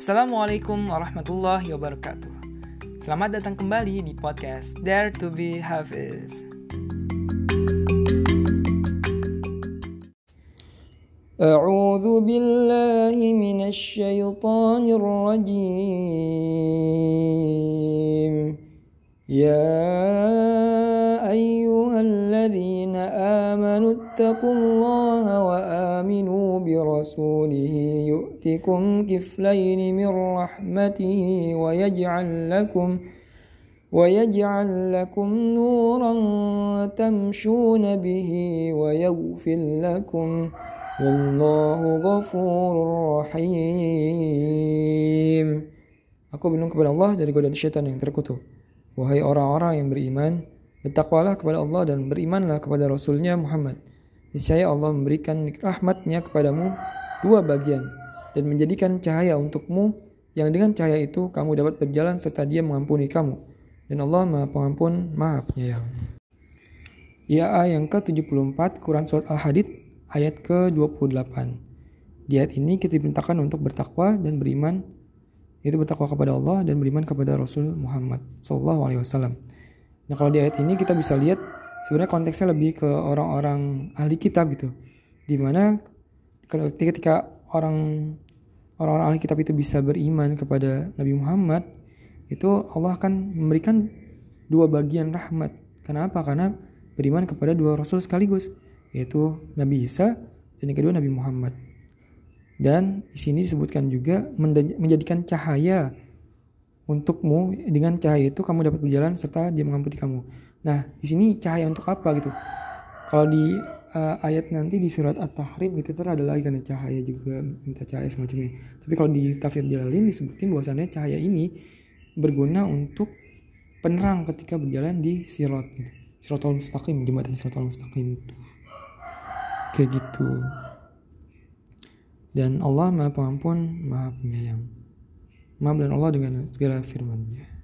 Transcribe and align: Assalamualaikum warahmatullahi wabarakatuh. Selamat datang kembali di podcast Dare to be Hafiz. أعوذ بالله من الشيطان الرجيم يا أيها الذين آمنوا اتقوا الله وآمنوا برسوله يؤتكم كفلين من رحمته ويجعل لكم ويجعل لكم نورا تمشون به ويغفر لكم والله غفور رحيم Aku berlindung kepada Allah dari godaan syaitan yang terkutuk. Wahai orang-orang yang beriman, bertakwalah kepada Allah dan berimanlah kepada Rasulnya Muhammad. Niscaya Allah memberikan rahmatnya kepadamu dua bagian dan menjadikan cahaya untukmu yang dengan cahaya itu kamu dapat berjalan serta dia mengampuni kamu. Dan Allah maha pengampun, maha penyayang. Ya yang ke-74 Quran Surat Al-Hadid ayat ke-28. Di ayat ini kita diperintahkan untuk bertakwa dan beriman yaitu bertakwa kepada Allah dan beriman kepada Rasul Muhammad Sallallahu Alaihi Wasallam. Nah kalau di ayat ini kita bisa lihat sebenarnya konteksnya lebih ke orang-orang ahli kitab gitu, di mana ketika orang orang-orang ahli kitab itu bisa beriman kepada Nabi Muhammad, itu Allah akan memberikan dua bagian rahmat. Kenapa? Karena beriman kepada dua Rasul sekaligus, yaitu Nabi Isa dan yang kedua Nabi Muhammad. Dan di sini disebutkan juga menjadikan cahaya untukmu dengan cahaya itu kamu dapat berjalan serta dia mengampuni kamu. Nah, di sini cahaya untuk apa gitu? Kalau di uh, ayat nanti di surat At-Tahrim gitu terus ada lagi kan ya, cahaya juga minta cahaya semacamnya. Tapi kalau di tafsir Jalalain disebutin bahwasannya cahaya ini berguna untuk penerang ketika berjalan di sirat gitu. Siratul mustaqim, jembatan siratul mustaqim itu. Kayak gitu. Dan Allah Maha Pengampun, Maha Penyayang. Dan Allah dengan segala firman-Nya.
Assalamualaikum 0.00 0.88
warahmatullahi 0.88 1.76
wabarakatuh. 1.76 2.32
Selamat 3.04 3.36
datang 3.36 3.52
kembali 3.52 4.00
di 4.00 4.16
podcast 4.16 4.80
Dare 4.80 5.12
to 5.20 5.28
be 5.28 5.60
Hafiz. 5.60 6.48
أعوذ 11.36 12.24
بالله 12.24 13.12
من 13.36 13.68
الشيطان 13.68 14.88
الرجيم 14.88 15.76
يا 19.28 19.76
أيها 21.28 21.98
الذين 22.00 22.96
آمنوا 23.52 23.92
اتقوا 23.92 24.54
الله 24.56 24.99
وآمنوا 26.70 26.70
برسوله 26.70 27.74
يؤتكم 28.12 29.06
كفلين 29.06 29.80
من 29.96 30.10
رحمته 30.38 31.18
ويجعل 31.62 32.28
لكم 32.50 32.98
ويجعل 33.92 34.92
لكم 34.92 35.28
نورا 35.58 36.12
تمشون 36.86 37.84
به 37.96 38.30
ويغفر 38.80 39.60
لكم 39.86 40.50
والله 41.00 41.80
غفور 42.06 42.74
رحيم 43.18 44.66
Aku 46.34 46.52
berlindung 46.52 46.68
kepada 46.68 46.92
Allah 46.92 47.16
dari 47.16 47.32
godaan 47.32 47.56
syaitan 47.56 47.88
yang 47.88 47.96
terkutuk. 47.96 48.36
Wahai 48.92 49.24
orang-orang 49.24 49.80
yang 49.80 49.88
beriman, 49.88 50.44
bertakwalah 50.84 51.32
kepada 51.40 51.64
Allah 51.64 51.88
dan 51.88 52.12
berimanlah 52.12 52.60
kepada 52.60 52.92
Rasulnya 52.92 53.40
Muhammad. 53.40 53.80
Niscaya 54.31 54.71
Allah 54.71 54.95
memberikan 54.95 55.47
rahmatnya 55.59 56.23
kepadamu 56.23 56.71
dua 57.19 57.43
bagian 57.43 57.83
dan 58.31 58.43
menjadikan 58.47 58.95
cahaya 59.03 59.35
untukmu 59.35 59.91
yang 60.31 60.47
dengan 60.55 60.71
cahaya 60.71 61.03
itu 61.03 61.27
kamu 61.35 61.59
dapat 61.59 61.83
berjalan 61.83 62.15
serta 62.15 62.47
dia 62.47 62.63
mengampuni 62.63 63.11
kamu. 63.11 63.35
Dan 63.91 64.07
Allah 64.07 64.23
maha 64.23 64.47
pengampun, 64.47 65.11
maha 65.11 65.43
penyayang. 65.43 65.83
Ya 67.27 67.51
yang 67.67 67.91
ke-74 67.91 68.79
Quran 68.79 69.03
Surat 69.03 69.27
Al-Hadid 69.27 69.67
ayat 70.11 70.39
ke-28. 70.39 71.35
Di 72.31 72.39
ayat 72.39 72.55
ini 72.55 72.79
kita 72.79 72.95
diperintahkan 72.95 73.35
untuk 73.43 73.59
bertakwa 73.59 74.15
dan 74.15 74.39
beriman 74.39 74.79
yaitu 75.61 75.77
bertakwa 75.77 76.07
kepada 76.07 76.31
Allah 76.33 76.63
dan 76.63 76.79
beriman 76.79 77.03
kepada 77.03 77.37
Rasul 77.37 77.67
Muhammad 77.75 78.23
Sallallahu 78.39 78.81
Alaihi 78.87 78.99
Wasallam. 79.03 79.35
Nah 80.07 80.15
kalau 80.15 80.31
di 80.33 80.39
ayat 80.39 80.57
ini 80.63 80.79
kita 80.79 80.95
bisa 80.95 81.13
lihat 81.19 81.37
sebenarnya 81.87 82.11
konteksnya 82.11 82.51
lebih 82.51 82.81
ke 82.81 82.89
orang-orang 82.89 83.91
ahli 83.97 84.15
kitab 84.19 84.53
gitu, 84.53 84.73
di 85.25 85.35
mana 85.39 85.79
ketika 86.49 87.27
orang 87.55 87.75
orang-orang 88.81 89.05
ahli 89.13 89.19
kitab 89.21 89.37
itu 89.39 89.53
bisa 89.53 89.79
beriman 89.79 90.33
kepada 90.33 90.89
Nabi 90.97 91.13
Muhammad, 91.15 91.63
itu 92.27 92.47
Allah 92.73 92.97
akan 92.97 93.35
memberikan 93.37 93.87
dua 94.51 94.67
bagian 94.67 95.13
rahmat. 95.15 95.53
Kenapa? 95.85 96.21
Karena 96.25 96.51
beriman 96.97 97.23
kepada 97.25 97.55
dua 97.55 97.79
Rasul 97.79 98.03
sekaligus, 98.03 98.51
yaitu 98.91 99.39
Nabi 99.55 99.87
Isa 99.87 100.19
dan 100.59 100.65
yang 100.69 100.77
kedua 100.77 100.93
Nabi 100.93 101.09
Muhammad. 101.09 101.53
Dan 102.61 103.01
di 103.09 103.17
sini 103.17 103.41
disebutkan 103.41 103.89
juga 103.89 104.29
menjadikan 104.77 105.25
cahaya 105.25 105.89
untukmu 106.89 107.53
dengan 107.69 107.97
cahaya 107.97 108.29
itu 108.33 108.41
kamu 108.41 108.71
dapat 108.71 108.79
berjalan 108.81 109.13
serta 109.13 109.53
dia 109.53 109.65
mengampuni 109.65 109.97
kamu. 109.97 110.19
Nah, 110.65 110.85
di 110.97 111.05
sini 111.09 111.37
cahaya 111.37 111.65
untuk 111.69 111.85
apa 111.89 112.13
gitu? 112.17 112.29
Kalau 113.09 113.25
di 113.27 113.57
uh, 113.91 114.15
ayat 114.23 114.53
nanti 114.55 114.79
di 114.79 114.87
surat 114.87 115.19
At-Tahrim 115.19 115.75
gitu 115.81 115.91
terus 115.97 116.11
ada 116.15 116.23
lagi 116.23 116.47
kan 116.47 116.55
ya, 116.55 116.63
cahaya 116.75 116.99
juga 117.03 117.43
minta 117.43 117.83
cahaya 117.83 118.07
semacamnya. 118.07 118.55
Tapi 118.81 118.93
kalau 118.95 119.09
di 119.11 119.35
tafsir 119.37 119.65
Jalalain 119.67 120.05
disebutin 120.07 120.47
bahwasannya 120.53 120.87
cahaya 120.89 121.17
ini 121.19 121.51
berguna 122.15 122.63
untuk 122.67 123.11
penerang 123.81 124.23
ketika 124.29 124.55
berjalan 124.55 125.01
di 125.01 125.25
sirat 125.25 125.67
gitu. 125.73 125.91
Siratul 126.21 126.61
mustaqim, 126.61 127.01
jembatan 127.01 127.33
siratul 127.33 127.65
mustaqim 127.65 128.13
itu. 128.13 128.35
Kayak 129.73 129.89
gitu. 129.97 130.29
Dan 132.31 132.61
Allah 132.61 132.93
Maha 132.93 133.09
Pengampun, 133.09 133.89
Maha 133.89 134.13
Penyayang. 134.21 134.80
Dan 135.61 135.93
Allah 135.93 136.09
dengan 136.09 136.33
segala 136.49 136.81
firman-Nya. 136.81 137.60